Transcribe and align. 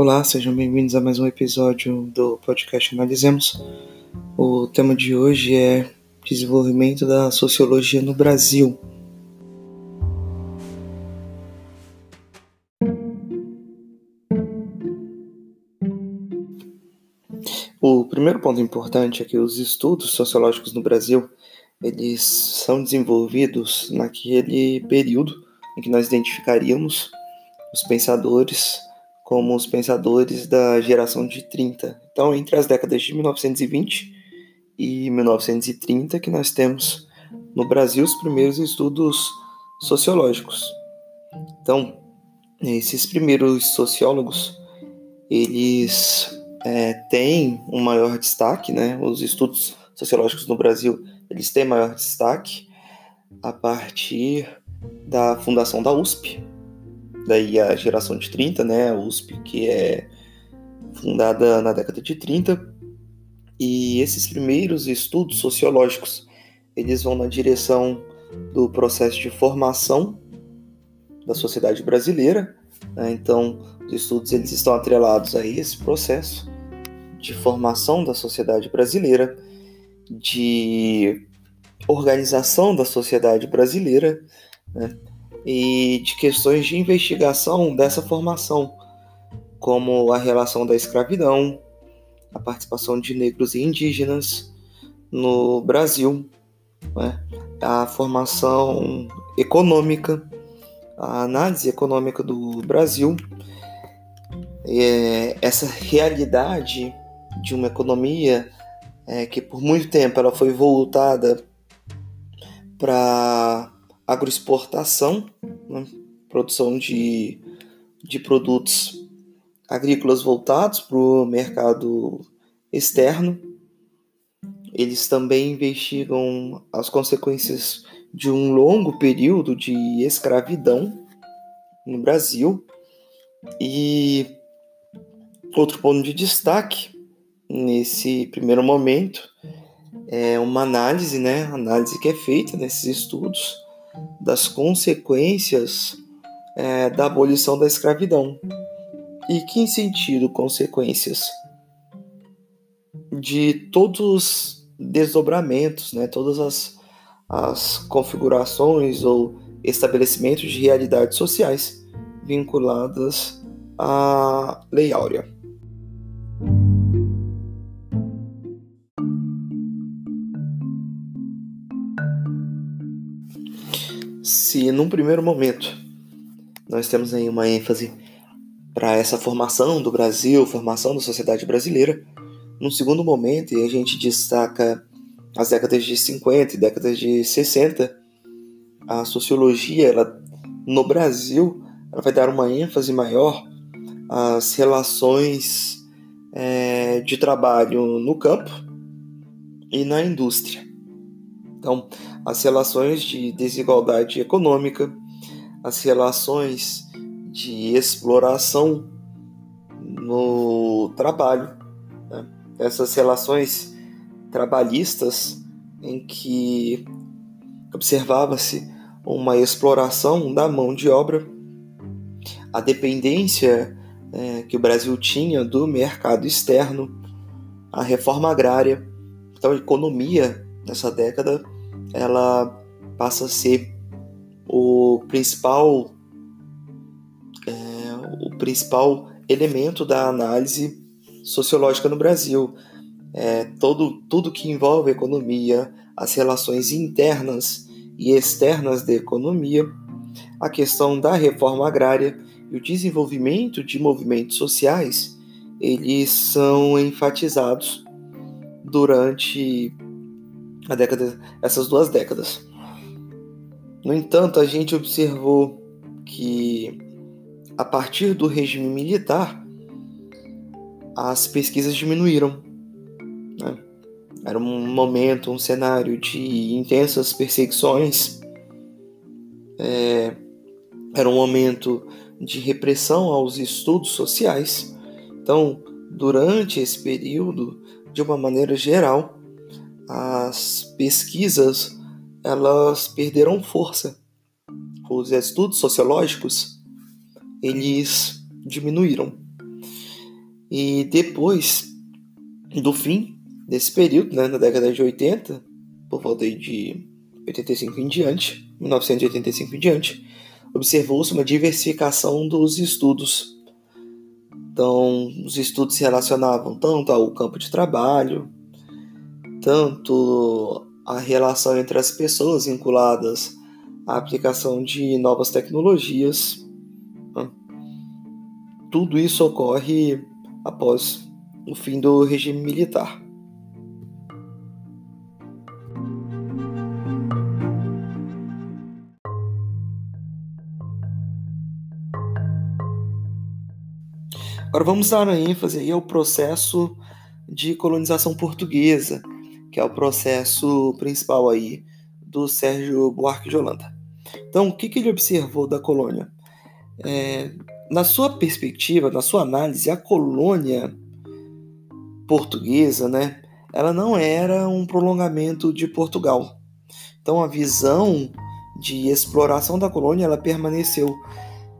Olá, 0.00 0.22
sejam 0.22 0.54
bem-vindos 0.54 0.94
a 0.94 1.00
mais 1.00 1.18
um 1.18 1.26
episódio 1.26 2.02
do 2.14 2.38
podcast 2.46 2.94
Analisemos. 2.94 3.60
O 4.36 4.68
tema 4.68 4.94
de 4.94 5.16
hoje 5.16 5.56
é 5.56 5.90
desenvolvimento 6.24 7.04
da 7.04 7.32
sociologia 7.32 8.00
no 8.00 8.14
Brasil. 8.14 8.78
O 17.80 18.04
primeiro 18.04 18.38
ponto 18.38 18.60
importante 18.60 19.20
é 19.20 19.24
que 19.24 19.36
os 19.36 19.58
estudos 19.58 20.12
sociológicos 20.12 20.72
no 20.72 20.80
Brasil 20.80 21.28
eles 21.82 22.22
são 22.22 22.84
desenvolvidos 22.84 23.90
naquele 23.90 24.78
período 24.88 25.34
em 25.76 25.80
que 25.80 25.90
nós 25.90 26.06
identificaríamos 26.06 27.10
os 27.74 27.82
pensadores 27.82 28.86
como 29.28 29.54
os 29.54 29.66
pensadores 29.66 30.46
da 30.46 30.80
geração 30.80 31.26
de 31.26 31.42
30. 31.42 32.00
Então, 32.10 32.34
entre 32.34 32.56
as 32.56 32.66
décadas 32.66 33.02
de 33.02 33.12
1920 33.12 34.10
e 34.78 35.10
1930 35.10 36.18
que 36.18 36.30
nós 36.30 36.50
temos 36.50 37.06
no 37.54 37.68
Brasil 37.68 38.02
os 38.06 38.14
primeiros 38.22 38.58
estudos 38.58 39.28
sociológicos. 39.82 40.64
Então, 41.60 42.00
esses 42.62 43.04
primeiros 43.04 43.74
sociólogos, 43.74 44.58
eles 45.30 46.34
é, 46.64 46.94
têm 47.10 47.60
um 47.70 47.80
maior 47.80 48.18
destaque, 48.18 48.72
né? 48.72 48.98
Os 48.98 49.20
estudos 49.20 49.76
sociológicos 49.94 50.46
no 50.46 50.56
Brasil, 50.56 51.04
eles 51.28 51.52
têm 51.52 51.66
maior 51.66 51.94
destaque 51.94 52.66
a 53.42 53.52
partir 53.52 54.48
da 55.06 55.36
fundação 55.36 55.82
da 55.82 55.92
USP, 55.92 56.42
daí 57.28 57.60
a 57.60 57.76
geração 57.76 58.18
de 58.18 58.30
30, 58.30 58.64
né, 58.64 58.90
a 58.90 58.94
USP, 58.94 59.40
que 59.42 59.68
é 59.68 60.08
fundada 60.94 61.62
na 61.62 61.72
década 61.72 62.00
de 62.00 62.14
30, 62.14 62.74
e 63.60 64.00
esses 64.00 64.26
primeiros 64.26 64.86
estudos 64.86 65.38
sociológicos, 65.38 66.26
eles 66.74 67.02
vão 67.02 67.14
na 67.14 67.26
direção 67.26 68.02
do 68.52 68.68
processo 68.70 69.18
de 69.18 69.30
formação 69.30 70.18
da 71.26 71.34
sociedade 71.34 71.82
brasileira, 71.82 72.56
né? 72.94 73.10
então 73.12 73.58
os 73.86 73.92
estudos 73.92 74.32
eles 74.32 74.52
estão 74.52 74.74
atrelados 74.74 75.34
a 75.34 75.44
esse 75.44 75.76
processo 75.76 76.48
de 77.18 77.34
formação 77.34 78.04
da 78.04 78.14
sociedade 78.14 78.68
brasileira, 78.68 79.36
de 80.10 81.26
organização 81.86 82.74
da 82.74 82.84
sociedade 82.84 83.46
brasileira, 83.46 84.20
né? 84.74 84.96
E 85.50 86.00
de 86.00 86.14
questões 86.16 86.66
de 86.66 86.76
investigação 86.76 87.74
dessa 87.74 88.02
formação, 88.02 88.76
como 89.58 90.12
a 90.12 90.18
relação 90.18 90.66
da 90.66 90.76
escravidão, 90.76 91.58
a 92.34 92.38
participação 92.38 93.00
de 93.00 93.14
negros 93.14 93.54
e 93.54 93.62
indígenas 93.62 94.52
no 95.10 95.62
Brasil, 95.62 96.28
né? 96.94 97.24
a 97.62 97.86
formação 97.86 99.08
econômica, 99.38 100.22
a 100.98 101.22
análise 101.22 101.66
econômica 101.66 102.22
do 102.22 102.60
Brasil, 102.60 103.16
é, 104.66 105.34
essa 105.40 105.64
realidade 105.64 106.94
de 107.42 107.54
uma 107.54 107.68
economia 107.68 108.50
é, 109.06 109.24
que 109.24 109.40
por 109.40 109.62
muito 109.62 109.88
tempo 109.88 110.20
ela 110.20 110.30
foi 110.30 110.52
voltada 110.52 111.42
para 112.76 113.72
agroexportação, 114.08 115.26
né? 115.68 115.86
produção 116.28 116.78
de, 116.78 117.38
de 118.02 118.18
produtos 118.18 119.06
agrícolas 119.68 120.22
voltados 120.22 120.80
para 120.80 120.96
o 120.96 121.26
mercado 121.26 122.20
externo. 122.72 123.38
Eles 124.72 125.08
também 125.08 125.52
investigam 125.52 126.62
as 126.72 126.88
consequências 126.88 127.84
de 128.12 128.30
um 128.30 128.52
longo 128.52 128.98
período 128.98 129.54
de 129.54 130.02
escravidão 130.02 131.06
no 131.86 131.98
Brasil. 131.98 132.64
E 133.60 134.26
outro 135.56 135.78
ponto 135.78 136.02
de 136.02 136.12
destaque 136.12 136.90
nesse 137.48 138.26
primeiro 138.26 138.62
momento 138.62 139.28
é 140.06 140.38
uma 140.38 140.62
análise, 140.62 141.18
né? 141.18 141.44
Análise 141.44 141.98
que 142.00 142.08
é 142.08 142.14
feita 142.14 142.56
nesses 142.56 142.84
estudos 142.84 143.67
das 144.20 144.48
consequências 144.48 145.96
é, 146.56 146.90
da 146.90 147.06
abolição 147.06 147.58
da 147.58 147.66
escravidão. 147.66 148.38
E 149.28 149.40
que 149.42 149.66
sentido 149.66 150.28
consequências? 150.28 151.28
De 153.12 153.68
todos 153.72 154.00
os 154.00 154.68
desdobramentos, 154.78 155.92
né, 155.92 156.06
todas 156.06 156.38
as, 156.38 156.76
as 157.28 157.78
configurações 157.78 159.04
ou 159.04 159.38
estabelecimentos 159.62 160.50
de 160.50 160.62
realidades 160.62 161.16
sociais 161.16 161.84
vinculadas 162.24 163.42
à 163.78 164.64
Lei 164.72 164.92
Áurea. 164.92 165.37
Se 174.48 174.72
num 174.72 174.88
primeiro 174.88 175.22
momento 175.22 175.76
nós 176.66 176.88
temos 176.88 177.12
aí 177.12 177.28
uma 177.28 177.46
ênfase 177.46 177.92
para 178.72 178.96
essa 178.96 179.18
formação 179.18 179.82
do 179.82 179.92
Brasil, 179.92 180.46
formação 180.46 180.94
da 180.94 181.00
sociedade 181.00 181.44
brasileira, 181.44 182.02
num 182.58 182.70
segundo 182.70 183.04
momento, 183.04 183.52
e 183.52 183.62
a 183.62 183.68
gente 183.68 183.98
destaca 183.98 184.82
as 185.36 185.50
décadas 185.50 185.84
de 185.84 185.96
50 185.96 186.54
e 186.54 186.58
décadas 186.58 186.98
de 186.98 187.24
60, 187.24 187.94
a 188.86 189.04
sociologia 189.04 189.88
ela, 189.88 190.18
no 190.66 190.86
Brasil 190.86 191.62
ela 191.92 192.00
vai 192.00 192.12
dar 192.12 192.30
uma 192.30 192.50
ênfase 192.50 192.92
maior 192.92 193.46
às 194.08 194.54
relações 194.54 195.78
é, 196.32 197.00
de 197.02 197.18
trabalho 197.18 197.98
no 197.98 198.18
campo 198.18 198.50
e 199.70 199.84
na 199.84 200.02
indústria. 200.02 200.66
Então, 201.58 201.88
as 202.28 202.42
relações 202.42 203.02
de 203.02 203.32
desigualdade 203.32 204.20
econômica, 204.20 204.92
as 205.64 205.82
relações 205.82 206.86
de 207.32 207.74
exploração 207.74 208.86
no 209.80 210.92
trabalho, 210.94 211.56
né? 212.10 212.26
essas 212.58 212.94
relações 212.94 213.74
trabalhistas 214.30 215.42
em 215.82 216.06
que 216.06 216.84
observava-se 217.72 218.70
uma 219.06 219.38
exploração 219.38 220.34
da 220.34 220.46
mão 220.46 220.74
de 220.74 220.90
obra, 220.90 221.26
a 222.52 222.60
dependência 222.60 223.74
é, 224.12 224.42
que 224.42 224.56
o 224.58 224.60
Brasil 224.60 224.94
tinha 224.98 225.42
do 225.42 225.66
mercado 225.66 226.26
externo, 226.26 226.90
a 227.72 227.82
reforma 227.82 228.30
agrária, 228.30 228.86
então 229.32 229.52
a 229.52 229.56
economia 229.56 230.46
nessa 230.66 230.90
década 230.90 231.42
ela 231.92 232.46
passa 232.96 233.26
a 233.26 233.28
ser 233.28 233.74
o 234.46 235.04
principal 235.08 235.94
é, 237.46 237.52
o 238.20 238.36
principal 238.36 239.08
elemento 239.28 239.84
da 239.84 240.08
análise 240.08 240.82
sociológica 241.22 241.88
no 241.88 241.96
Brasil. 241.96 242.54
É, 243.14 243.44
todo, 243.58 244.02
tudo 244.08 244.32
que 244.32 244.50
envolve 244.50 244.90
economia, 244.90 245.72
as 245.96 246.14
relações 246.14 246.72
internas 246.72 247.66
e 247.98 248.12
externas 248.12 248.82
da 248.84 248.92
economia, 248.92 249.66
a 250.40 250.48
questão 250.48 251.00
da 251.00 251.14
reforma 251.14 251.66
agrária 251.66 252.18
e 252.50 252.56
o 252.56 252.62
desenvolvimento 252.62 253.62
de 253.64 253.78
movimentos 253.78 254.36
sociais, 254.36 255.18
eles 255.60 256.10
são 256.10 256.78
enfatizados 256.78 257.84
durante 258.64 259.74
a 260.68 260.74
década, 260.74 261.18
essas 261.42 261.68
duas 261.68 261.88
décadas. 261.88 262.46
No 263.84 263.94
entanto, 263.94 264.38
a 264.38 264.44
gente 264.44 264.74
observou 264.74 265.62
que 266.04 266.78
a 267.56 267.64
partir 267.64 268.14
do 268.14 268.26
regime 268.26 268.68
militar 268.68 269.44
as 270.96 271.26
pesquisas 271.26 271.74
diminuíram. 271.74 272.42
Né? 273.40 273.56
Era 274.24 274.38
um 274.38 274.66
momento, 274.66 275.30
um 275.30 275.38
cenário 275.38 275.98
de 275.98 276.54
intensas 276.54 277.12
perseguições, 277.12 278.20
é, 279.58 280.14
era 280.94 281.08
um 281.08 281.14
momento 281.14 281.86
de 282.20 282.40
repressão 282.40 283.04
aos 283.04 283.38
estudos 283.38 283.90
sociais. 283.90 284.76
Então, 285.22 285.62
durante 285.90 286.60
esse 286.60 286.82
período, 286.82 287.62
de 287.92 288.02
uma 288.02 288.16
maneira 288.16 288.56
geral, 288.56 289.17
as 289.88 290.64
pesquisas 290.76 291.76
elas 292.22 292.88
perderam 292.88 293.42
força. 293.42 293.98
Os 294.90 295.12
estudos 295.12 295.58
sociológicos 295.58 296.58
eles 297.42 298.22
diminuíram. 298.44 299.12
E 300.50 300.84
depois 300.84 301.66
do 302.62 302.72
fim 302.72 303.18
desse 303.46 303.72
período, 303.72 304.14
né, 304.14 304.28
na 304.28 304.38
década 304.38 304.72
de 304.72 304.82
80, 304.82 305.42
por 305.88 306.02
volta 306.02 306.30
de 306.30 306.86
85 307.26 307.80
em 307.80 307.88
diante, 307.88 308.54
1985 308.60 309.54
em 309.54 309.58
diante, 309.58 310.06
observou-se 310.54 311.12
uma 311.12 311.24
diversificação 311.24 312.26
dos 312.26 312.58
estudos. 312.58 313.36
Então, 314.52 315.06
os 315.24 315.36
estudos 315.36 315.76
se 315.76 315.84
relacionavam 315.84 316.58
tanto 316.58 316.90
ao 316.90 317.12
campo 317.12 317.38
de 317.38 317.50
trabalho, 317.50 318.28
tanto 319.40 320.66
a 320.86 320.98
relação 320.98 321.56
entre 321.56 321.78
as 321.78 321.90
pessoas 321.90 322.46
vinculadas 322.46 323.34
à 323.86 323.96
aplicação 323.96 324.62
de 324.62 324.98
novas 324.98 325.30
tecnologias. 325.30 326.46
Né? 327.14 327.30
Tudo 328.70 328.98
isso 328.98 329.24
ocorre 329.24 330.02
após 330.44 331.06
o 331.46 331.54
fim 331.54 331.80
do 331.80 332.04
regime 332.04 332.40
militar. 332.40 333.02
Agora 344.48 344.64
vamos 344.64 344.88
dar 344.88 345.06
ênfase 345.08 345.70
ao 345.70 345.82
processo 345.82 346.74
de 347.28 347.54
colonização 347.54 348.14
portuguesa, 348.14 349.02
que 349.58 349.60
é 349.60 349.64
o 349.64 349.70
processo 349.70 350.72
principal 350.78 351.28
aí 351.28 351.64
do 352.00 352.28
Sérgio 352.28 352.92
Buarque 352.92 353.28
de 353.28 353.36
Holanda. 353.36 353.74
Então, 354.28 354.46
o 354.46 354.56
que, 354.56 354.68
que 354.68 354.78
ele 354.78 354.90
observou 354.90 355.48
da 355.48 355.58
colônia? 355.58 356.08
É, 356.84 357.32
na 357.68 357.82
sua 357.82 358.20
perspectiva, 358.20 358.88
na 358.88 359.02
sua 359.02 359.22
análise, 359.22 359.68
a 359.68 359.76
colônia 359.76 360.72
portuguesa, 362.06 362.88
né, 362.88 363.20
ela 363.52 363.72
não 363.72 363.96
era 363.96 364.48
um 364.48 364.64
prolongamento 364.64 365.52
de 365.52 365.66
Portugal. 365.66 366.40
Então, 367.02 367.20
a 367.20 367.26
visão 367.26 368.12
de 368.60 368.86
exploração 368.86 369.58
da 369.58 369.68
colônia 369.68 370.04
ela 370.04 370.16
permaneceu 370.16 370.94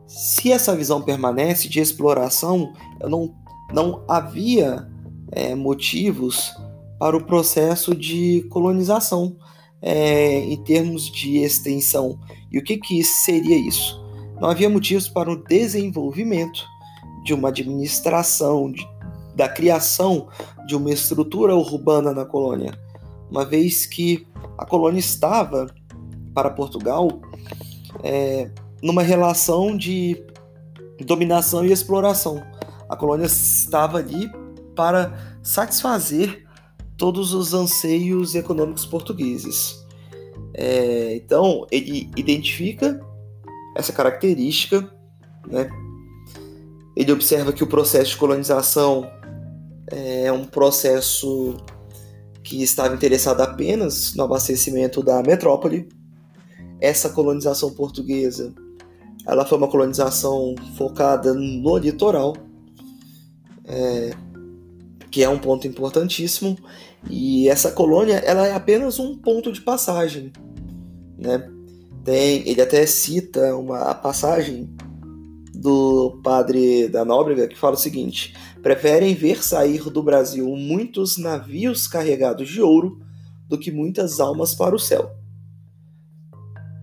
se 0.07 0.53
essa 0.53 0.73
visão 0.73 1.01
permanece 1.01 1.67
de 1.67 1.81
exploração, 1.81 2.71
não, 3.01 3.35
não 3.73 4.05
havia 4.07 4.87
é, 5.33 5.53
motivos 5.53 6.53
para 6.99 7.15
o 7.15 7.23
processo 7.23 7.95
de 7.95 8.45
colonização 8.49 9.37
é, 9.81 10.39
em 10.39 10.57
termos 10.57 11.09
de 11.09 11.37
extensão. 11.37 12.19
E 12.51 12.59
o 12.59 12.63
que, 12.63 12.77
que 12.77 13.01
seria 13.03 13.57
isso? 13.57 14.03
Não 14.39 14.49
havia 14.49 14.69
motivos 14.69 15.07
para 15.07 15.31
o 15.31 15.41
desenvolvimento 15.43 16.65
de 17.23 17.33
uma 17.33 17.49
administração, 17.49 18.71
de, 18.71 18.87
da 19.35 19.47
criação 19.47 20.27
de 20.67 20.75
uma 20.75 20.91
estrutura 20.91 21.55
urbana 21.55 22.13
na 22.13 22.25
colônia, 22.25 22.77
uma 23.31 23.45
vez 23.45 23.85
que 23.85 24.27
a 24.57 24.65
colônia 24.65 24.99
estava 24.99 25.67
para 26.33 26.49
Portugal 26.49 27.21
é, 28.03 28.51
numa 28.81 29.01
relação 29.01 29.75
de 29.75 30.21
dominação 31.05 31.65
e 31.65 31.71
exploração. 31.71 32.43
A 32.87 32.95
colônia 32.95 33.25
estava 33.25 33.99
ali 33.99 34.29
para 34.75 35.37
satisfazer 35.41 36.48
todos 36.99 37.33
os 37.33 37.55
anseios 37.55 38.35
econômicos 38.35 38.85
portugueses. 38.85 39.83
É, 40.53 41.15
então, 41.15 41.65
ele 41.71 42.11
identifica 42.15 42.99
essa 43.75 43.91
característica, 43.91 44.87
né? 45.47 45.67
ele 46.95 47.11
observa 47.11 47.51
que 47.51 47.63
o 47.63 47.67
processo 47.67 48.11
de 48.11 48.17
colonização 48.17 49.09
é 49.87 50.31
um 50.31 50.45
processo 50.45 51.57
que 52.43 52.61
estava 52.61 52.93
interessado 52.93 53.41
apenas 53.41 54.13
no 54.13 54.23
abastecimento 54.23 55.01
da 55.01 55.23
metrópole. 55.23 55.89
Essa 56.79 57.09
colonização 57.09 57.71
portuguesa 57.71 58.53
ela 59.29 59.45
foi 59.45 59.57
uma 59.57 59.67
colonização 59.67 60.55
focada 60.75 61.33
no 61.33 61.77
litoral, 61.77 62.35
é, 63.65 64.11
que 65.11 65.23
é 65.23 65.29
um 65.29 65.37
ponto 65.37 65.67
importantíssimo. 65.67 66.57
E 67.07 67.47
essa 67.47 67.71
colônia 67.71 68.15
ela 68.15 68.47
é 68.47 68.53
apenas 68.53 68.99
um 68.99 69.17
ponto 69.17 69.51
de 69.51 69.61
passagem, 69.61 70.33
né? 71.17 71.49
Tem, 72.03 72.47
ele 72.47 72.61
até 72.61 72.85
cita 72.85 73.55
uma 73.55 73.93
passagem 73.93 74.69
do 75.53 76.19
padre 76.23 76.87
da 76.87 77.05
Nóbrega 77.05 77.47
que 77.47 77.57
fala 77.57 77.75
o 77.75 77.79
seguinte: 77.79 78.35
preferem 78.61 79.13
ver 79.13 79.43
sair 79.43 79.89
do 79.89 80.01
Brasil 80.01 80.47
muitos 80.55 81.17
navios 81.17 81.87
carregados 81.87 82.49
de 82.49 82.61
ouro 82.61 82.99
do 83.47 83.57
que 83.57 83.71
muitas 83.71 84.19
almas 84.19 84.53
para 84.55 84.75
o 84.75 84.79
céu. 84.79 85.11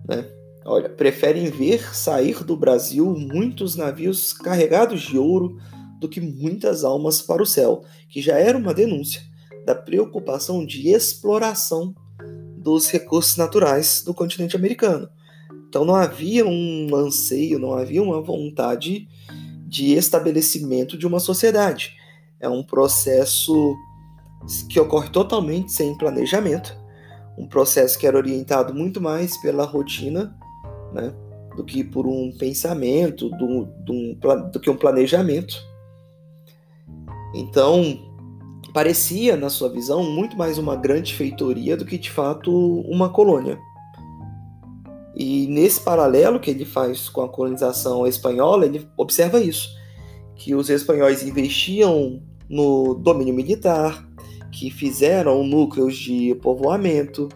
Né? 0.07 0.25
Olha, 0.65 0.89
preferem 0.89 1.49
ver 1.49 1.95
sair 1.95 2.43
do 2.43 2.57
Brasil 2.57 3.05
muitos 3.17 3.75
navios 3.75 4.33
carregados 4.33 5.01
de 5.01 5.17
ouro 5.17 5.57
do 5.99 6.07
que 6.07 6.21
muitas 6.21 6.83
almas 6.83 7.21
para 7.21 7.41
o 7.41 7.45
céu, 7.45 7.83
que 8.09 8.21
já 8.21 8.37
era 8.37 8.57
uma 8.57 8.73
denúncia 8.73 9.21
da 9.67 9.75
preocupação 9.75 10.65
de 10.65 10.87
exploração 10.87 11.93
dos 12.57 12.89
recursos 12.89 13.35
naturais 13.35 14.01
do 14.01 14.13
continente 14.13 14.55
americano. 14.55 15.09
Então 15.67 15.83
não 15.83 15.93
havia 15.93 16.47
um 16.47 16.95
anseio, 16.95 17.59
não 17.59 17.73
havia 17.73 18.01
uma 18.01 18.21
vontade 18.21 19.09
de 19.67 19.91
estabelecimento 19.91 20.97
de 20.97 21.05
uma 21.05 21.19
sociedade. 21.19 21.97
É 22.39 22.47
um 22.47 22.63
processo 22.63 23.75
que 24.69 24.79
ocorre 24.79 25.09
totalmente 25.09 25.73
sem 25.73 25.97
planejamento, 25.97 26.73
um 27.37 27.45
processo 27.45 27.99
que 27.99 28.07
era 28.07 28.15
orientado 28.15 28.73
muito 28.73 29.01
mais 29.01 29.35
pela 29.41 29.65
rotina 29.65 30.33
né? 30.93 31.13
do 31.57 31.65
que 31.65 31.83
por 31.83 32.07
um 32.07 32.31
pensamento, 32.37 33.29
do, 33.31 33.65
do, 33.83 34.49
do 34.49 34.59
que 34.61 34.69
um 34.69 34.77
planejamento. 34.77 35.61
Então, 37.35 38.06
parecia, 38.77 39.35
na 39.35 39.49
sua 39.49 39.69
visão, 39.69 40.03
muito 40.03 40.37
mais 40.37 40.59
uma 40.59 40.75
grande 40.75 41.15
feitoria 41.15 41.75
do 41.75 41.83
que 41.83 41.97
de 41.97 42.11
fato 42.11 42.51
uma 42.81 43.09
colônia. 43.09 43.57
E 45.15 45.47
nesse 45.47 45.81
paralelo 45.81 46.39
que 46.39 46.51
ele 46.51 46.63
faz 46.63 47.09
com 47.09 47.23
a 47.23 47.27
colonização 47.27 48.05
espanhola, 48.05 48.67
ele 48.67 48.87
observa 48.95 49.41
isso: 49.41 49.67
que 50.35 50.53
os 50.53 50.69
espanhóis 50.69 51.23
investiam 51.23 52.21
no 52.47 52.93
domínio 52.93 53.33
militar, 53.33 54.07
que 54.51 54.69
fizeram 54.69 55.43
núcleos 55.43 55.97
de 55.97 56.35
povoamento, 56.35 57.29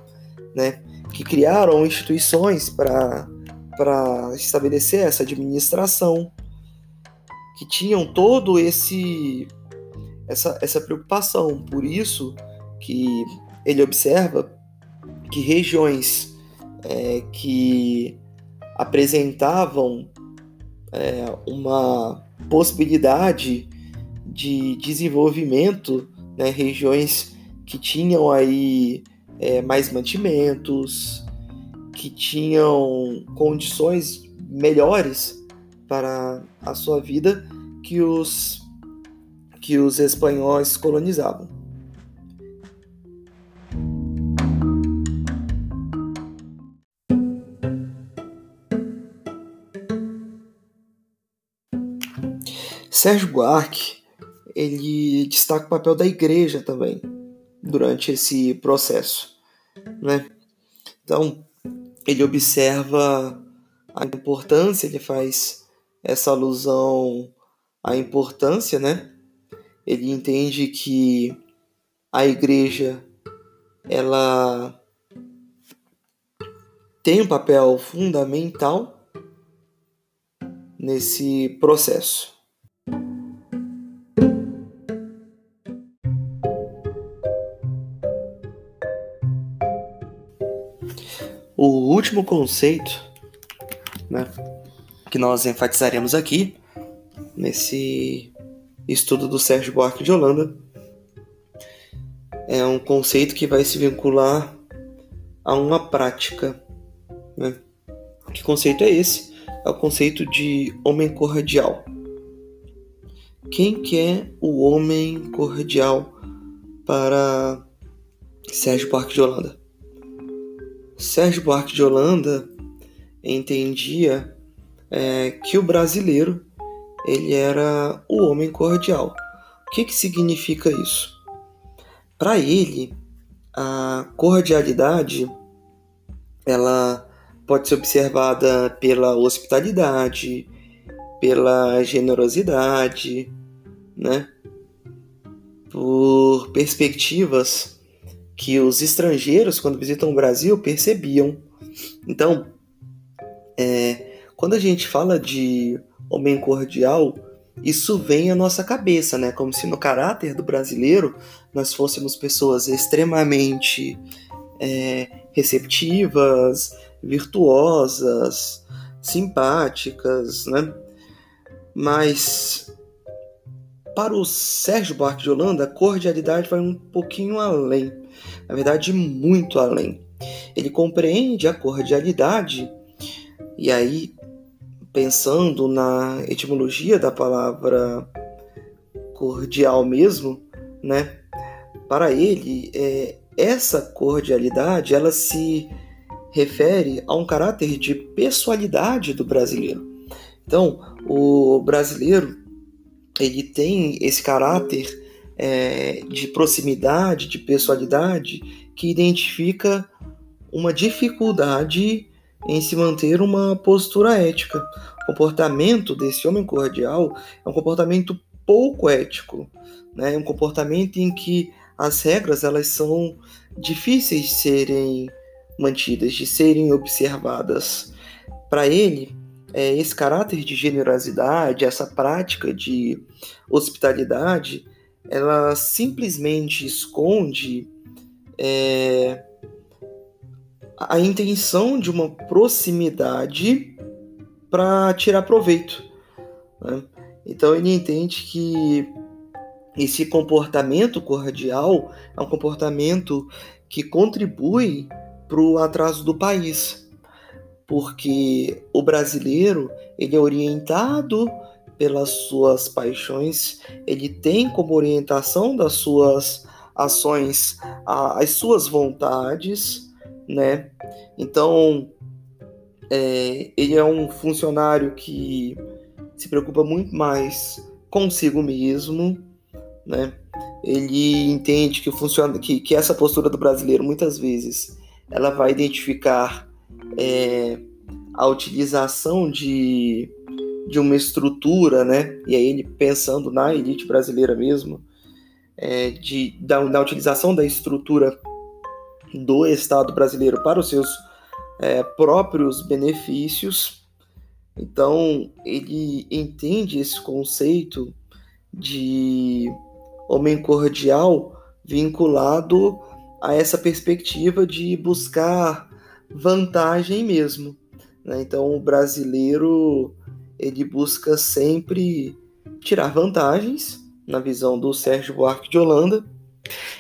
né, 0.56 0.84
que 1.12 1.24
criaram 1.24 1.88
instituições 1.88 2.70
para 2.70 3.28
para 3.76 4.36
estabelecer 4.36 5.08
essa 5.08 5.24
administração, 5.24 6.32
que 7.58 7.68
tinham 7.68 8.06
todo 8.14 8.60
esse 8.60 9.48
essa, 10.32 10.58
essa 10.62 10.80
preocupação. 10.80 11.62
Por 11.64 11.84
isso 11.84 12.36
que 12.80 13.26
ele 13.66 13.84
observa 13.84 14.52
que 15.32 15.42
regiões 15.42 16.36
é, 16.84 17.22
que 17.32 18.18
apresentavam 18.76 20.10
é, 20.92 21.26
uma 21.48 22.26
possibilidade 22.50 23.70
de 24.26 24.76
desenvolvimento, 24.78 26.10
né, 26.38 26.50
regiões 26.50 27.36
que 27.66 27.78
tinham 27.78 28.32
aí 28.32 29.04
é, 29.40 29.62
mais 29.62 29.92
mantimentos, 29.92 31.24
que 31.94 32.10
tinham 32.10 33.24
condições 33.36 34.24
melhores 34.50 35.38
para 35.88 36.42
a 36.62 36.74
sua 36.74 37.02
vida 37.02 37.46
que 37.84 38.02
os 38.02 38.62
que 39.62 39.78
os 39.78 40.00
espanhóis 40.00 40.76
colonizavam. 40.76 41.48
Sérgio 52.90 53.30
Buarque 53.30 54.02
ele 54.56 55.26
destaca 55.28 55.66
o 55.66 55.70
papel 55.70 55.96
da 55.96 56.06
igreja 56.06 56.62
também 56.62 57.02
durante 57.64 58.12
esse 58.12 58.54
processo, 58.56 59.38
né? 60.02 60.30
Então, 61.04 61.44
ele 62.06 62.24
observa 62.24 63.42
a 63.96 64.06
importância, 64.06 64.88
ele 64.88 65.00
faz 65.00 65.66
essa 66.04 66.32
alusão 66.32 67.34
à 67.84 67.96
importância, 67.96 68.80
né? 68.80 69.11
ele 69.92 70.10
entende 70.10 70.68
que 70.68 71.38
a 72.10 72.26
igreja 72.26 73.04
ela 73.90 74.82
tem 77.04 77.20
um 77.20 77.28
papel 77.28 77.78
fundamental 77.78 79.06
nesse 80.80 81.58
processo. 81.60 82.34
O 91.58 91.94
último 91.94 92.24
conceito 92.24 92.92
né, 94.10 94.26
que 95.12 95.18
nós 95.18 95.46
enfatizaremos 95.46 96.16
aqui 96.16 96.56
nesse 97.36 98.32
estudo 98.88 99.28
do 99.28 99.40
Sérgio 99.40 99.74
Buarque 99.74 100.04
de 100.04 100.12
Holanda, 100.12 100.56
é 102.48 102.66
um 102.66 102.80
conceito 102.80 103.36
que 103.36 103.48
vai 103.48 103.64
se 103.64 103.78
vincular 103.78 104.56
a 105.44 105.56
uma 105.56 105.90
prática. 105.90 106.62
Né? 107.38 107.56
Que 108.34 108.44
conceito 108.44 108.84
é 108.84 108.90
esse? 108.90 109.34
É 109.66 109.70
o 109.70 109.74
conceito 109.74 110.26
de 110.26 110.74
homem 110.84 111.10
cordial. 111.10 111.86
Quem 113.52 113.82
que 113.82 113.98
é 113.98 114.32
o 114.40 114.64
homem 114.64 115.32
cordial 115.32 116.14
para 116.86 117.66
Sérgio 118.52 118.90
Buarque 118.90 119.14
de 119.14 119.22
Holanda? 119.22 119.60
Sérgio 120.98 121.44
Buarque 121.44 121.74
de 121.74 121.84
Holanda 121.84 122.48
entendia 123.24 124.36
é, 124.90 125.32
que 125.32 125.58
o 125.58 125.64
brasileiro 125.64 126.46
ele 127.06 127.34
era 127.34 128.04
o 128.08 128.24
homem 128.24 128.52
cordial. 128.52 129.14
O 129.68 129.72
que, 129.72 129.86
que 129.86 129.94
significa 129.94 130.70
isso? 130.70 131.20
Para 132.18 132.38
ele, 132.38 132.94
a 133.54 134.08
cordialidade 134.16 135.30
ela 136.46 137.08
pode 137.46 137.68
ser 137.68 137.76
observada 137.76 138.70
pela 138.70 139.16
hospitalidade, 139.16 140.48
pela 141.20 141.84
generosidade, 141.84 143.32
né? 143.96 144.28
Por 145.70 146.52
perspectivas 146.52 147.80
que 148.36 148.60
os 148.60 148.82
estrangeiros, 148.82 149.60
quando 149.60 149.78
visitam 149.78 150.12
o 150.12 150.16
Brasil, 150.16 150.58
percebiam. 150.58 151.38
Então, 152.08 152.48
é, 153.58 154.20
quando 154.36 154.54
a 154.54 154.60
gente 154.60 154.88
fala 154.88 155.20
de 155.20 155.80
homem 156.12 156.40
cordial, 156.40 157.16
isso 157.64 157.98
vem 157.98 158.32
à 158.32 158.36
nossa 158.36 158.64
cabeça, 158.64 159.18
né? 159.18 159.32
Como 159.32 159.54
se 159.54 159.68
no 159.68 159.78
caráter 159.78 160.34
do 160.34 160.44
brasileiro 160.44 161.16
nós 161.54 161.74
fôssemos 161.74 162.16
pessoas 162.16 162.68
extremamente 162.68 163.98
é, 164.60 165.08
receptivas, 165.32 166.76
virtuosas, 167.04 168.66
simpáticas, 169.02 170.46
né? 170.46 170.74
Mas 171.74 172.72
para 173.96 174.14
o 174.14 174.24
Sérgio 174.26 174.96
Buarque 174.96 175.24
de 175.24 175.30
Holanda, 175.30 175.66
a 175.66 175.68
cordialidade 175.68 176.50
vai 176.50 176.60
um 176.60 176.74
pouquinho 176.74 177.40
além, 177.40 177.92
na 178.48 178.56
verdade, 178.56 178.94
muito 178.94 179.60
além. 179.60 180.02
Ele 180.56 180.70
compreende 180.70 181.48
a 181.48 181.54
cordialidade, 181.54 182.72
e 183.58 183.72
aí 183.72 184.14
pensando 184.94 185.68
na 185.68 186.24
etimologia 186.28 187.00
da 187.00 187.12
palavra 187.12 188.08
cordial 189.14 189.86
mesmo, 189.86 190.42
né? 190.84 191.18
Para 191.88 192.12
ele, 192.12 192.72
é, 192.74 193.18
essa 193.38 193.82
cordialidade 193.82 194.94
ela 194.94 195.12
se 195.12 195.70
refere 196.32 197.04
a 197.08 197.16
um 197.16 197.26
caráter 197.26 197.78
de 197.78 197.94
pessoalidade 197.94 199.14
do 199.14 199.26
brasileiro. 199.26 199.90
Então, 200.46 200.80
o 201.08 201.62
brasileiro 201.62 202.38
ele 203.20 203.44
tem 203.44 203.98
esse 204.02 204.24
caráter 204.24 204.88
é, 205.38 206.04
de 206.08 206.28
proximidade, 206.28 207.28
de 207.28 207.38
pessoalidade, 207.40 208.70
que 208.76 208.90
identifica 208.90 209.88
uma 210.52 210.74
dificuldade 210.74 212.08
em 212.48 212.62
se 212.62 212.76
manter 212.76 213.22
uma 213.22 213.56
postura 213.56 214.18
ética. 214.18 214.62
O 215.04 215.06
comportamento 215.08 215.96
desse 215.96 216.28
homem 216.28 216.46
cordial 216.46 217.16
é 217.46 217.50
um 217.50 217.54
comportamento 217.54 218.20
pouco 218.46 218.90
ético, 218.90 219.50
né? 219.96 220.14
É 220.14 220.18
um 220.18 220.24
comportamento 220.24 220.98
em 220.98 221.14
que 221.14 221.54
as 221.78 222.02
regras 222.02 222.44
elas 222.44 222.68
são 222.68 223.18
difíceis 223.58 224.24
de 224.24 224.36
serem 224.36 225.10
mantidas, 225.60 226.14
de 226.14 226.26
serem 226.26 226.74
observadas. 226.74 227.94
Para 228.50 228.68
ele, 228.68 229.16
é, 229.54 229.76
esse 229.76 229.96
caráter 229.96 230.44
de 230.44 230.56
generosidade, 230.56 231.66
essa 231.66 231.86
prática 231.86 232.54
de 232.54 233.02
hospitalidade, 233.50 234.66
ela 235.10 235.56
simplesmente 235.56 236.66
esconde 236.66 237.68
é, 238.38 239.24
a 240.90 241.00
intenção 241.00 241.80
de 241.80 241.90
uma 241.90 242.10
proximidade 242.10 243.76
para 244.50 244.94
tirar 244.94 245.22
proveito. 245.24 245.84
Né? 246.62 246.84
Então 247.26 247.56
ele 247.56 247.74
entende 247.74 248.24
que 248.24 248.88
esse 249.78 250.06
comportamento 250.06 251.02
cordial 251.02 251.92
é 252.16 252.22
um 252.22 252.30
comportamento 252.30 253.28
que 253.70 253.84
contribui 253.84 254.90
para 255.28 255.40
o 255.40 255.58
atraso 255.58 256.04
do 256.04 256.14
país, 256.18 256.90
porque 257.66 258.66
o 258.74 258.82
brasileiro 258.82 259.72
ele 259.98 260.16
é 260.16 260.20
orientado 260.20 261.30
pelas 261.78 262.10
suas 262.10 262.68
paixões, 262.68 263.62
ele 263.88 264.10
tem 264.10 264.50
como 264.50 264.76
orientação 264.76 265.56
das 265.56 265.74
suas 265.74 266.46
ações 266.76 267.58
as 267.86 268.32
suas 268.32 268.68
vontades, 268.68 269.91
né? 270.34 270.70
Então 271.18 271.90
é, 272.90 273.52
ele 273.56 273.76
é 273.76 273.84
um 273.84 274.10
funcionário 274.10 274.94
que 274.96 275.58
se 276.18 276.28
preocupa 276.28 276.64
muito 276.64 276.96
mais 276.96 277.66
consigo 277.90 278.42
mesmo, 278.44 279.18
né? 279.86 280.14
Ele 280.64 281.32
entende 281.32 281.82
que 281.82 281.92
funciona, 281.92 282.38
que, 282.38 282.60
que 282.60 282.76
essa 282.76 282.94
postura 282.94 283.30
do 283.30 283.38
brasileiro 283.38 283.84
muitas 283.84 284.18
vezes 284.20 284.78
ela 285.10 285.32
vai 285.32 285.52
identificar 285.52 286.48
é, 286.98 287.60
a 288.14 288.28
utilização 288.28 289.30
de, 289.30 290.10
de 290.70 290.80
uma 290.80 290.96
estrutura, 290.96 291.84
né? 291.84 292.20
E 292.28 292.36
aí 292.36 292.46
ele 292.48 292.64
pensando 292.64 293.32
na 293.32 293.54
elite 293.54 293.88
brasileira 293.88 294.36
mesmo, 294.36 294.82
é, 295.58 295.92
de, 295.92 296.38
da, 296.40 296.64
da 296.66 296.82
utilização 296.82 297.34
da 297.34 297.46
estrutura 297.46 298.18
do 299.14 299.46
Estado 299.46 299.94
brasileiro 299.94 300.42
para 300.44 300.60
os 300.60 300.70
seus 300.70 300.88
é, 301.60 301.84
próprios 301.84 302.62
benefícios. 302.66 303.86
Então, 304.58 305.32
ele 305.46 306.08
entende 306.12 306.80
esse 306.80 307.00
conceito 307.02 307.94
de 308.54 309.46
homem 310.10 310.42
cordial 310.42 311.42
vinculado 311.64 312.80
a 313.22 313.34
essa 313.34 313.58
perspectiva 313.58 314.46
de 314.46 314.76
buscar 314.76 315.70
vantagem 316.10 317.04
mesmo. 317.04 317.56
Né? 318.04 318.22
Então, 318.22 318.56
o 318.56 318.60
brasileiro 318.60 319.96
ele 320.38 320.66
busca 320.66 321.16
sempre 321.18 322.18
tirar 322.60 322.88
vantagens 322.88 323.80
na 324.08 324.20
visão 324.20 324.60
do 324.60 324.74
Sérgio 324.74 325.16
Buarque 325.16 325.50
de 325.50 325.58
Holanda. 325.58 326.04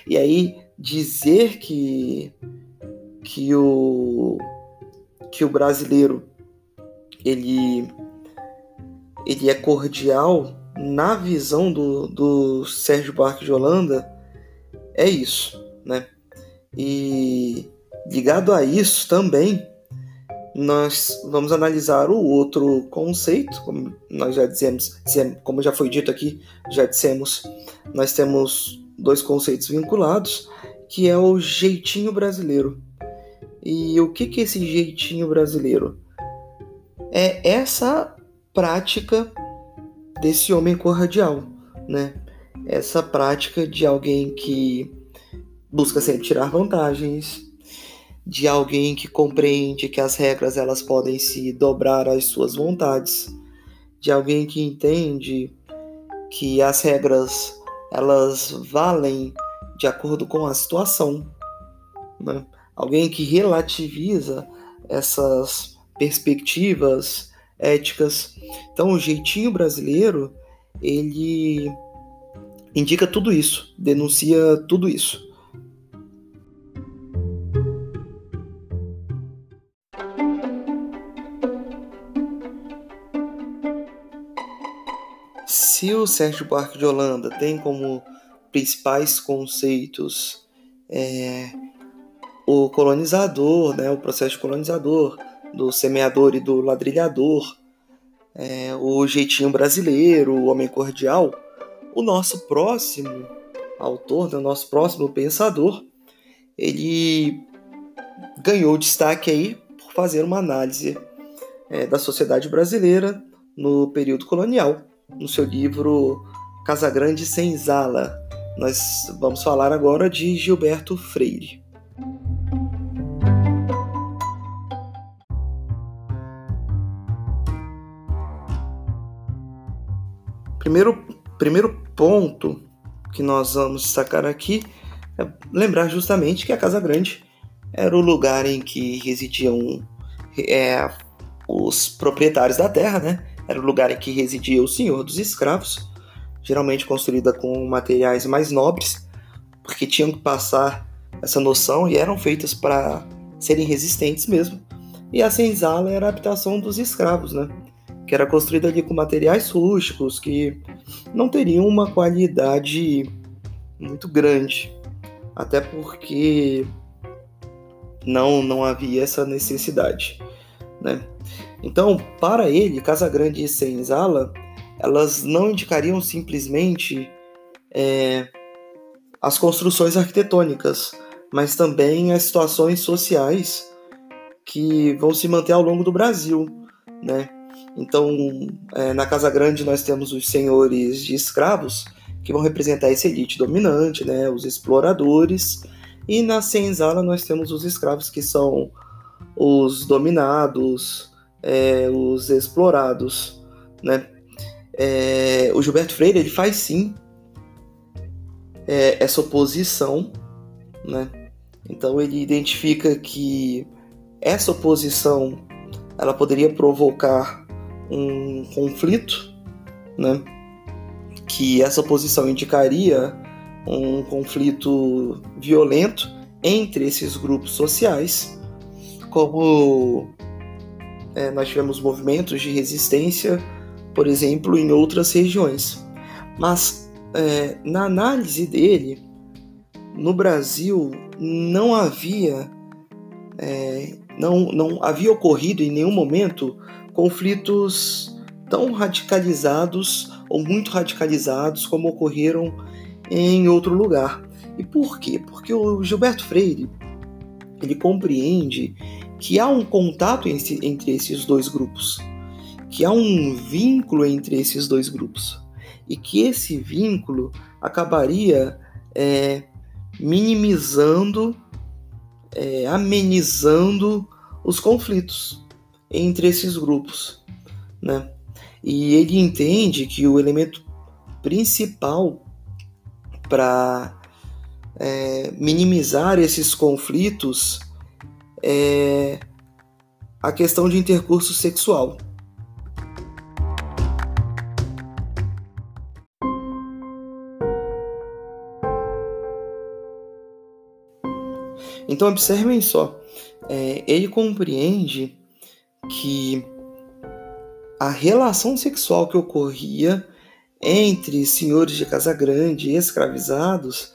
E 0.08 0.18
aí 0.18 0.61
dizer 0.78 1.58
que 1.60 2.34
que 3.24 3.54
o 3.56 4.38
que 5.32 5.46
o 5.46 5.50
brasileiro 5.50 6.24
ele 7.24 7.88
ele 9.26 9.50
é 9.50 9.54
cordial 9.54 10.56
na 10.78 11.16
visão 11.16 11.72
do, 11.72 12.08
do 12.08 12.66
Sérgio 12.66 13.14
Buarque 13.14 13.46
de 13.46 13.52
Holanda 13.52 14.10
é 14.96 15.08
isso, 15.08 15.64
né? 15.86 16.08
E 16.76 17.70
ligado 18.08 18.52
a 18.52 18.64
isso 18.64 19.08
também 19.08 19.66
nós 20.54 21.22
vamos 21.26 21.52
analisar 21.52 22.10
o 22.10 22.18
outro 22.18 22.84
conceito, 22.90 23.62
como 23.64 23.96
nós 24.10 24.36
já 24.36 24.46
dizemos, 24.46 25.02
como 25.44 25.62
já 25.62 25.72
foi 25.72 25.90
dito 25.90 26.12
aqui, 26.12 26.42
já 26.70 26.86
dissemos, 26.86 27.44
nós 27.94 28.12
temos 28.14 28.81
dois 29.02 29.22
conceitos 29.22 29.68
vinculados, 29.68 30.50
que 30.88 31.10
é 31.10 31.18
o 31.18 31.40
jeitinho 31.40 32.12
brasileiro. 32.12 32.82
E 33.64 34.00
o 34.00 34.12
que, 34.12 34.28
que 34.28 34.42
é 34.42 34.44
esse 34.44 34.66
jeitinho 34.66 35.28
brasileiro? 35.28 35.98
É 37.12 37.50
essa 37.50 38.16
prática 38.54 39.32
desse 40.22 40.54
homem 40.54 40.76
cordial, 40.76 41.44
né? 41.88 42.14
Essa 42.66 43.02
prática 43.02 43.68
de 43.68 43.86
alguém 43.86 44.34
que 44.34 44.92
busca 45.72 46.02
sempre 46.02 46.24
tirar 46.24 46.50
vantagens, 46.50 47.42
de 48.26 48.48
alguém 48.48 48.94
que 48.96 49.08
compreende 49.08 49.90
que 49.90 50.00
as 50.00 50.16
regras 50.16 50.58
elas 50.58 50.82
podem 50.82 51.18
se 51.18 51.52
dobrar 51.52 52.08
às 52.08 52.26
suas 52.26 52.56
vontades, 52.56 53.34
de 54.00 54.12
alguém 54.12 54.46
que 54.46 54.62
entende 54.62 55.52
que 56.30 56.62
as 56.62 56.82
regras 56.82 57.61
elas 57.92 58.52
valem 58.52 59.34
de 59.78 59.86
acordo 59.86 60.26
com 60.26 60.46
a 60.46 60.54
situação, 60.54 61.26
né? 62.20 62.46
alguém 62.76 63.10
que 63.10 63.24
relativiza 63.24 64.48
essas 64.88 65.78
perspectivas 65.98 67.32
éticas. 67.60 68.36
Então, 68.72 68.92
o 68.92 69.00
jeitinho 69.00 69.52
brasileiro 69.52 70.34
ele 70.82 71.72
indica 72.74 73.06
tudo 73.06 73.32
isso, 73.32 73.74
denuncia 73.78 74.58
tudo 74.68 74.88
isso. 74.88 75.31
Se 85.82 85.96
o 85.96 86.06
Sérgio 86.06 86.46
Buarque 86.46 86.78
de 86.78 86.86
Holanda 86.86 87.28
tem 87.40 87.58
como 87.58 88.04
principais 88.52 89.20
conceitos 89.20 90.48
é, 90.88 91.50
o 92.46 92.70
colonizador, 92.70 93.76
né, 93.76 93.90
o 93.90 93.98
processo 93.98 94.40
colonizador, 94.40 95.18
do 95.52 95.72
semeador 95.72 96.36
e 96.36 96.40
do 96.40 96.62
ladrilhador, 96.62 97.58
é, 98.36 98.76
o 98.76 99.08
jeitinho 99.08 99.50
brasileiro, 99.50 100.36
o 100.36 100.46
homem 100.52 100.68
cordial, 100.68 101.34
o 101.96 102.04
nosso 102.04 102.46
próximo 102.46 103.26
autor, 103.80 104.32
né, 104.32 104.38
o 104.38 104.42
nosso 104.42 104.70
próximo 104.70 105.10
pensador, 105.10 105.84
ele 106.56 107.42
ganhou 108.38 108.78
destaque 108.78 109.32
aí 109.32 109.56
por 109.80 109.92
fazer 109.94 110.24
uma 110.24 110.38
análise 110.38 110.96
é, 111.72 111.88
da 111.88 111.98
sociedade 111.98 112.48
brasileira 112.50 113.24
no 113.58 113.88
período 113.88 114.28
colonial, 114.28 114.91
no 115.20 115.28
seu 115.28 115.46
livro 115.46 116.26
Casagrande 116.66 117.26
Senzala. 117.26 118.14
Nós 118.58 118.80
vamos 119.20 119.44
falar 119.44 119.72
agora 119.72 120.10
de 120.10 120.36
Gilberto 120.36 120.98
Freire. 120.98 121.62
Primeiro, 130.60 131.06
primeiro 131.38 131.84
ponto 131.96 132.62
que 133.14 133.24
nós 133.24 133.56
vamos 133.56 133.84
destacar 133.84 134.26
aqui 134.26 134.64
é 135.18 135.28
lembrar 135.52 135.88
justamente 135.88 136.46
que 136.46 136.54
a 136.54 136.58
Casa 136.58 136.80
Grande 136.80 137.24
era 137.74 137.96
o 137.96 138.02
lugar 138.02 138.46
em 138.46 138.60
que 138.60 139.00
residiam 139.00 139.82
é, 140.38 140.90
os 141.48 141.90
proprietários 141.90 142.58
da 142.58 142.70
terra, 142.70 143.00
né? 143.00 143.26
Era 143.52 143.60
o 143.60 143.66
lugar 143.66 143.92
em 143.92 143.98
que 143.98 144.12
residia 144.12 144.64
o 144.64 144.68
senhor 144.68 145.04
dos 145.04 145.20
escravos, 145.20 145.90
geralmente 146.42 146.86
construída 146.86 147.34
com 147.34 147.68
materiais 147.68 148.26
mais 148.26 148.50
nobres, 148.50 149.08
porque 149.62 149.86
tinham 149.86 150.12
que 150.12 150.20
passar 150.20 150.88
essa 151.22 151.40
noção 151.40 151.88
e 151.88 151.98
eram 151.98 152.18
feitas 152.18 152.54
para 152.54 153.06
serem 153.40 153.66
resistentes 153.66 154.26
mesmo. 154.26 154.60
E 155.12 155.22
a 155.22 155.30
senzala 155.30 155.92
era 155.92 156.06
a 156.06 156.10
habitação 156.10 156.60
dos 156.60 156.80
escravos, 156.80 157.34
né? 157.34 157.50
que 158.12 158.16
era 158.16 158.26
construída 158.26 158.68
ali 158.68 158.82
com 158.82 158.94
materiais 158.94 159.50
rústicos 159.50 160.20
que 160.20 160.62
não 161.14 161.30
teriam 161.30 161.66
uma 161.66 161.90
qualidade 161.92 163.10
muito 163.80 164.06
grande, 164.08 164.70
até 165.34 165.62
porque 165.62 166.66
não 168.06 168.44
não 168.44 168.66
havia 168.66 169.04
essa 169.04 169.26
necessidade, 169.26 170.22
né? 170.82 171.02
Então, 171.64 171.98
para 172.20 172.50
ele, 172.50 172.82
Casa 172.82 173.08
Grande 173.08 173.44
e 173.44 173.48
Senzala, 173.48 174.34
elas 174.80 175.24
não 175.24 175.52
indicariam 175.52 176.02
simplesmente 176.02 177.10
é, 177.74 178.28
as 179.22 179.38
construções 179.38 179.96
arquitetônicas, 179.96 180.94
mas 181.32 181.56
também 181.56 182.12
as 182.14 182.24
situações 182.24 182.80
sociais 182.80 183.72
que 184.44 184.94
vão 184.96 185.14
se 185.14 185.28
manter 185.28 185.54
ao 185.54 185.62
longo 185.62 185.84
do 185.84 185.92
Brasil, 185.92 186.48
né? 187.04 187.30
Então, 187.78 188.10
é, 188.74 188.94
na 188.94 189.06
Casa 189.06 189.30
Grande 189.30 189.64
nós 189.64 189.84
temos 189.84 190.12
os 190.12 190.28
senhores 190.28 191.06
de 191.06 191.14
escravos, 191.14 191.86
que 192.24 192.34
vão 192.34 192.42
representar 192.42 192.92
essa 192.92 193.08
elite 193.08 193.38
dominante, 193.38 194.06
né, 194.06 194.30
os 194.30 194.46
exploradores, 194.46 195.64
e 196.08 196.22
na 196.22 196.42
senzala 196.42 197.02
nós 197.02 197.24
temos 197.24 197.52
os 197.52 197.64
escravos, 197.64 198.10
que 198.10 198.22
são 198.22 198.72
os 199.36 199.86
dominados, 199.86 201.11
é, 201.44 201.90
os 201.90 202.30
explorados, 202.30 203.44
né. 203.84 204.08
É, 204.74 205.52
o 205.54 205.62
Gilberto 205.62 205.94
Freire 205.94 206.20
ele 206.20 206.30
faz 206.30 206.56
sim 206.56 206.96
é, 208.68 209.04
essa 209.04 209.22
oposição, 209.22 210.12
né. 210.86 211.10
Então 211.70 212.02
ele 212.02 212.22
identifica 212.22 212.96
que 212.96 213.68
essa 214.20 214.52
oposição 214.52 215.40
ela 215.98 216.14
poderia 216.14 216.54
provocar 216.54 217.46
um 217.90 218.46
conflito, 218.54 219.34
né? 219.98 220.22
que 221.28 221.62
essa 221.62 221.82
oposição 221.82 222.30
indicaria 222.30 223.16
um 223.66 224.04
conflito 224.04 225.22
violento 225.38 226.10
entre 226.44 226.86
esses 226.86 227.16
grupos 227.16 227.52
sociais, 227.52 228.40
como 229.10 230.10
é, 231.16 231.32
nós 231.32 231.48
tivemos 231.48 231.80
movimentos 231.80 232.42
de 232.42 232.52
resistência, 232.52 233.40
por 233.94 234.08
exemplo, 234.08 234.58
em 234.58 234.72
outras 234.72 235.12
regiões. 235.12 235.86
Mas 236.38 236.92
é, 237.14 237.58
na 237.64 237.86
análise 237.86 238.48
dele, 238.48 239.02
no 239.96 240.14
Brasil 240.14 240.92
não 241.20 241.76
havia 241.76 242.50
é, 243.38 243.98
não, 244.18 244.52
não 244.52 244.84
havia 244.84 245.12
ocorrido 245.12 245.64
em 245.64 245.72
nenhum 245.72 245.92
momento 245.92 246.58
conflitos 246.94 248.16
tão 248.50 248.72
radicalizados 248.72 250.12
ou 250.30 250.44
muito 250.44 250.72
radicalizados 250.72 251.66
como 251.66 251.90
ocorreram 251.90 252.54
em 253.10 253.48
outro 253.48 253.74
lugar. 253.74 254.22
E 254.58 254.64
por 254.64 255.00
quê? 255.00 255.20
Porque 255.20 255.54
o 255.54 255.82
Gilberto 255.84 256.26
Freire 256.26 256.70
ele 257.62 257.76
compreende 257.76 258.76
que 259.22 259.40
há 259.40 259.48
um 259.48 259.64
contato 259.64 260.28
entre 260.28 260.92
esses 260.92 261.26
dois 261.26 261.48
grupos, 261.48 262.00
que 262.72 262.84
há 262.84 262.92
um 262.92 263.36
vínculo 263.36 264.04
entre 264.04 264.36
esses 264.36 264.68
dois 264.68 264.90
grupos 264.90 265.40
e 265.88 265.96
que 265.96 266.22
esse 266.22 266.58
vínculo 266.58 267.32
acabaria 267.62 268.60
é, 268.96 269.44
minimizando, 270.00 271.36
é, 272.34 272.66
amenizando 272.66 274.10
os 274.44 274.60
conflitos 274.60 275.46
entre 275.92 276.28
esses 276.28 276.58
grupos, 276.58 277.24
né? 277.80 278.10
E 278.64 278.96
ele 278.96 279.20
entende 279.20 279.86
que 279.86 280.08
o 280.08 280.20
elemento 280.20 280.66
principal 281.22 282.26
para 283.30 283.96
é, 284.80 285.32
minimizar 285.38 286.18
esses 286.18 286.56
conflitos 286.56 287.60
é 288.44 289.20
a 290.22 290.32
questão 290.32 290.70
de 290.70 290.78
intercurso 290.78 291.34
sexual. 291.34 291.98
Então 301.88 302.08
observem 302.08 302.62
só, 302.62 303.00
é, 303.50 303.84
ele 303.86 304.08
compreende 304.08 305.18
que 305.90 306.46
a 307.80 307.90
relação 307.90 308.56
sexual 308.56 309.08
que 309.08 309.18
ocorria 309.18 310.08
entre 310.62 311.26
senhores 311.26 311.76
de 311.76 311.86
casa 311.86 312.14
grande 312.14 312.70
e 312.70 312.76
escravizados, 312.76 313.94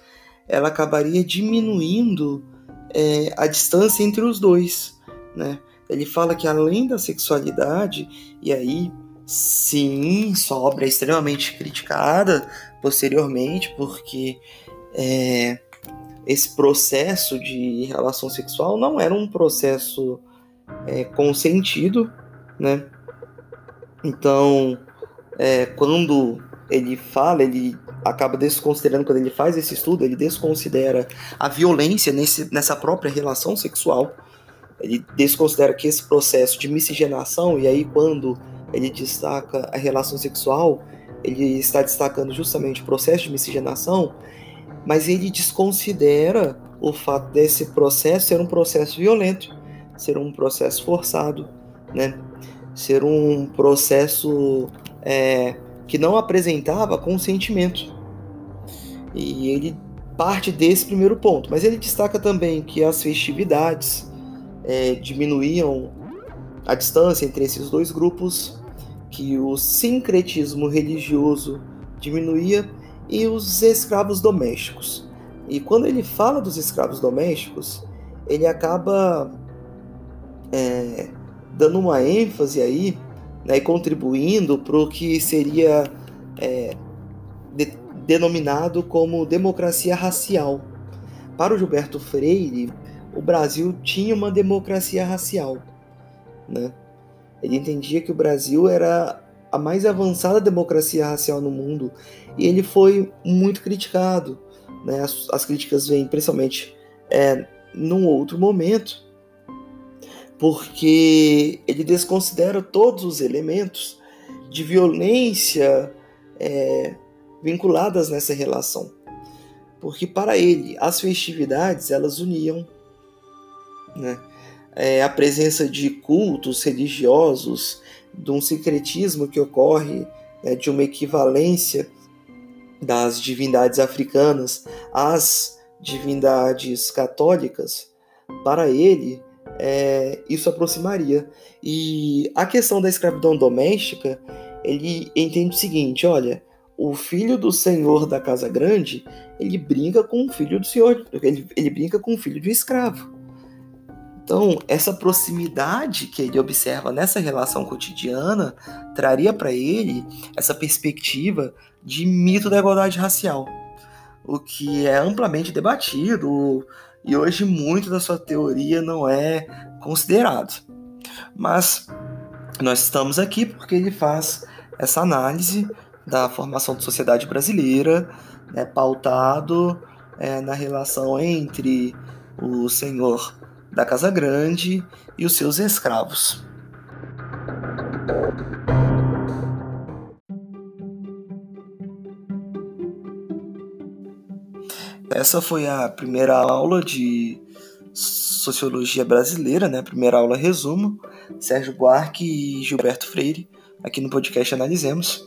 ela 0.48 0.68
acabaria 0.68 1.24
diminuindo 1.24 2.44
é, 2.94 3.32
a 3.36 3.46
distância 3.46 4.02
entre 4.02 4.22
os 4.22 4.38
dois, 4.38 4.98
né? 5.34 5.58
Ele 5.88 6.04
fala 6.04 6.34
que 6.34 6.48
além 6.48 6.86
da 6.86 6.98
sexualidade, 6.98 8.08
e 8.42 8.52
aí 8.52 8.92
sim, 9.24 10.34
sua 10.34 10.58
obra 10.58 10.84
é 10.84 10.88
extremamente 10.88 11.56
criticada 11.56 12.48
posteriormente, 12.82 13.74
porque 13.76 14.38
é, 14.94 15.58
esse 16.26 16.54
processo 16.56 17.38
de 17.38 17.84
relação 17.84 18.28
sexual 18.28 18.78
não 18.78 19.00
era 19.00 19.14
um 19.14 19.28
processo 19.28 20.20
é, 20.86 21.04
consentido, 21.04 22.10
né? 22.58 22.84
Então, 24.02 24.78
é, 25.38 25.66
quando 25.66 26.42
ele 26.70 26.96
fala, 26.96 27.42
ele 27.42 27.76
acaba 28.08 28.36
desconsiderando, 28.36 29.04
quando 29.04 29.18
ele 29.18 29.30
faz 29.30 29.56
esse 29.56 29.74
estudo, 29.74 30.04
ele 30.04 30.16
desconsidera 30.16 31.06
a 31.38 31.48
violência 31.48 32.12
nesse, 32.12 32.52
nessa 32.52 32.76
própria 32.76 33.10
relação 33.10 33.56
sexual. 33.56 34.14
Ele 34.80 35.04
desconsidera 35.16 35.72
que 35.74 35.88
esse 35.88 36.02
processo 36.04 36.58
de 36.58 36.68
miscigenação, 36.68 37.58
e 37.58 37.66
aí 37.66 37.84
quando 37.84 38.38
ele 38.72 38.90
destaca 38.90 39.70
a 39.72 39.76
relação 39.76 40.18
sexual, 40.18 40.82
ele 41.24 41.58
está 41.58 41.82
destacando 41.82 42.32
justamente 42.32 42.82
o 42.82 42.84
processo 42.84 43.24
de 43.24 43.32
miscigenação, 43.32 44.14
mas 44.84 45.08
ele 45.08 45.30
desconsidera 45.30 46.58
o 46.80 46.92
fato 46.92 47.32
desse 47.32 47.66
processo 47.66 48.26
ser 48.26 48.40
um 48.40 48.46
processo 48.46 48.98
violento 48.98 49.56
ser 49.96 50.18
um 50.18 50.30
processo 50.30 50.84
forçado, 50.84 51.48
né? 51.94 52.18
ser 52.74 53.02
um 53.02 53.46
processo 53.46 54.68
é, 55.02 55.56
que 55.86 55.96
não 55.96 56.16
apresentava 56.16 56.98
consentimento. 56.98 57.95
E 59.16 59.48
ele 59.48 59.76
parte 60.16 60.52
desse 60.52 60.86
primeiro 60.86 61.16
ponto, 61.16 61.50
mas 61.50 61.64
ele 61.64 61.78
destaca 61.78 62.18
também 62.18 62.62
que 62.62 62.84
as 62.84 63.02
festividades 63.02 64.10
é, 64.64 64.94
diminuíam 64.94 65.90
a 66.66 66.74
distância 66.74 67.24
entre 67.24 67.44
esses 67.44 67.70
dois 67.70 67.90
grupos, 67.90 68.58
que 69.10 69.38
o 69.38 69.56
sincretismo 69.56 70.68
religioso 70.68 71.60
diminuía 71.98 72.68
e 73.08 73.26
os 73.26 73.62
escravos 73.62 74.20
domésticos. 74.20 75.08
E 75.48 75.60
quando 75.60 75.86
ele 75.86 76.02
fala 76.02 76.40
dos 76.40 76.56
escravos 76.56 77.00
domésticos, 77.00 77.84
ele 78.28 78.46
acaba 78.46 79.30
é, 80.52 81.08
dando 81.56 81.78
uma 81.78 82.02
ênfase 82.02 82.60
aí 82.60 82.98
né, 83.44 83.60
contribuindo 83.60 84.58
para 84.58 84.76
o 84.76 84.88
que 84.88 85.20
seria 85.20 85.84
é, 86.38 86.76
de, 87.54 87.72
denominado 88.06 88.82
como 88.82 89.26
democracia 89.26 89.94
racial. 89.94 90.60
Para 91.36 91.54
o 91.54 91.58
Gilberto 91.58 91.98
Freire, 91.98 92.72
o 93.14 93.20
Brasil 93.20 93.74
tinha 93.82 94.14
uma 94.14 94.30
democracia 94.30 95.04
racial. 95.04 95.58
Né? 96.48 96.72
Ele 97.42 97.56
entendia 97.56 98.00
que 98.00 98.12
o 98.12 98.14
Brasil 98.14 98.68
era 98.68 99.22
a 99.50 99.58
mais 99.58 99.84
avançada 99.84 100.40
democracia 100.40 101.06
racial 101.06 101.40
no 101.40 101.50
mundo 101.50 101.90
e 102.38 102.46
ele 102.46 102.62
foi 102.62 103.12
muito 103.24 103.62
criticado. 103.62 104.38
Né? 104.84 105.00
As, 105.00 105.28
as 105.30 105.44
críticas 105.44 105.88
vêm 105.88 106.06
principalmente 106.06 106.76
é, 107.10 107.46
num 107.74 108.06
outro 108.06 108.38
momento, 108.38 109.04
porque 110.38 111.60
ele 111.66 111.84
desconsidera 111.84 112.62
todos 112.62 113.04
os 113.04 113.20
elementos 113.20 113.98
de 114.50 114.62
violência 114.62 115.92
é, 116.38 116.94
vinculadas 117.42 118.08
nessa 118.08 118.34
relação. 118.34 118.92
Porque 119.80 120.06
para 120.06 120.36
ele 120.36 120.76
as 120.80 121.00
festividades 121.00 121.90
elas 121.90 122.18
uniam 122.18 122.66
né? 123.96 124.18
É, 124.74 125.02
a 125.02 125.08
presença 125.08 125.68
de 125.68 125.88
cultos 125.88 126.62
religiosos, 126.62 127.80
de 128.12 128.30
um 128.30 128.40
secretismo 128.40 129.26
que 129.26 129.40
ocorre, 129.40 130.06
né, 130.44 130.54
de 130.54 130.68
uma 130.68 130.82
equivalência 130.82 131.88
das 132.80 133.20
divindades 133.20 133.78
africanas 133.78 134.66
às 134.92 135.58
divindades 135.80 136.90
católicas, 136.90 137.90
para 138.44 138.68
ele 138.68 139.22
é, 139.58 140.22
isso 140.28 140.48
aproximaria. 140.48 141.28
E 141.62 142.30
a 142.34 142.44
questão 142.44 142.80
da 142.80 142.88
escravidão 142.88 143.36
doméstica, 143.36 144.20
ele 144.62 145.10
entende 145.16 145.56
o 145.56 145.58
seguinte: 145.58 146.06
olha, 146.06 146.42
o 146.76 146.94
filho 146.94 147.38
do 147.38 147.50
senhor 147.50 148.06
da 148.06 148.20
casa 148.20 148.48
grande, 148.48 149.04
ele 149.40 149.56
brinca 149.56 150.02
com 150.04 150.26
o 150.26 150.32
filho 150.32 150.60
do 150.60 150.66
senhor, 150.66 151.06
ele, 151.12 151.46
ele 151.56 151.70
brinca 151.70 151.98
com 151.98 152.14
o 152.14 152.18
filho 152.18 152.40
de 152.40 152.48
um 152.48 152.52
escravo. 152.52 153.14
Então, 154.22 154.58
essa 154.66 154.92
proximidade 154.92 156.08
que 156.08 156.20
ele 156.20 156.38
observa 156.38 156.90
nessa 156.90 157.20
relação 157.20 157.64
cotidiana 157.64 158.56
traria 158.94 159.32
para 159.32 159.52
ele 159.52 160.04
essa 160.36 160.52
perspectiva 160.52 161.54
de 161.82 162.04
mito 162.04 162.50
da 162.50 162.58
igualdade 162.58 162.98
racial, 162.98 163.46
o 164.24 164.40
que 164.40 164.84
é 164.84 164.96
amplamente 164.96 165.52
debatido 165.52 166.66
e 167.04 167.16
hoje 167.16 167.44
muito 167.44 167.88
da 167.88 168.00
sua 168.00 168.18
teoria 168.18 168.82
não 168.82 169.08
é 169.08 169.46
considerado. 169.80 170.60
Mas 171.36 171.86
nós 172.60 172.82
estamos 172.82 173.20
aqui 173.20 173.46
porque 173.46 173.76
ele 173.76 173.92
faz 173.92 174.44
essa 174.76 175.02
análise 175.02 175.68
da 176.06 176.28
formação 176.28 176.74
da 176.74 176.80
sociedade 176.80 177.26
brasileira, 177.26 178.08
né, 178.52 178.64
pautado 178.64 179.80
é, 180.18 180.40
na 180.40 180.54
relação 180.54 181.18
entre 181.18 181.94
o 182.40 182.68
senhor 182.68 183.34
da 183.72 183.84
Casa 183.84 184.10
Grande 184.10 184.84
e 185.18 185.26
os 185.26 185.34
seus 185.34 185.58
escravos. 185.58 186.44
Essa 195.10 195.40
foi 195.40 195.66
a 195.66 195.88
primeira 195.88 196.36
aula 196.36 196.82
de 196.82 197.40
Sociologia 197.94 199.02
Brasileira, 199.04 199.66
né? 199.66 199.80
Primeira 199.80 200.18
aula 200.18 200.36
resumo. 200.36 201.00
Sérgio 201.40 201.74
Buarque 201.74 202.24
e 202.24 202.62
Gilberto 202.62 203.06
Freire, 203.06 203.48
aqui 203.82 204.00
no 204.00 204.10
podcast 204.10 204.54
Analisemos. 204.54 205.26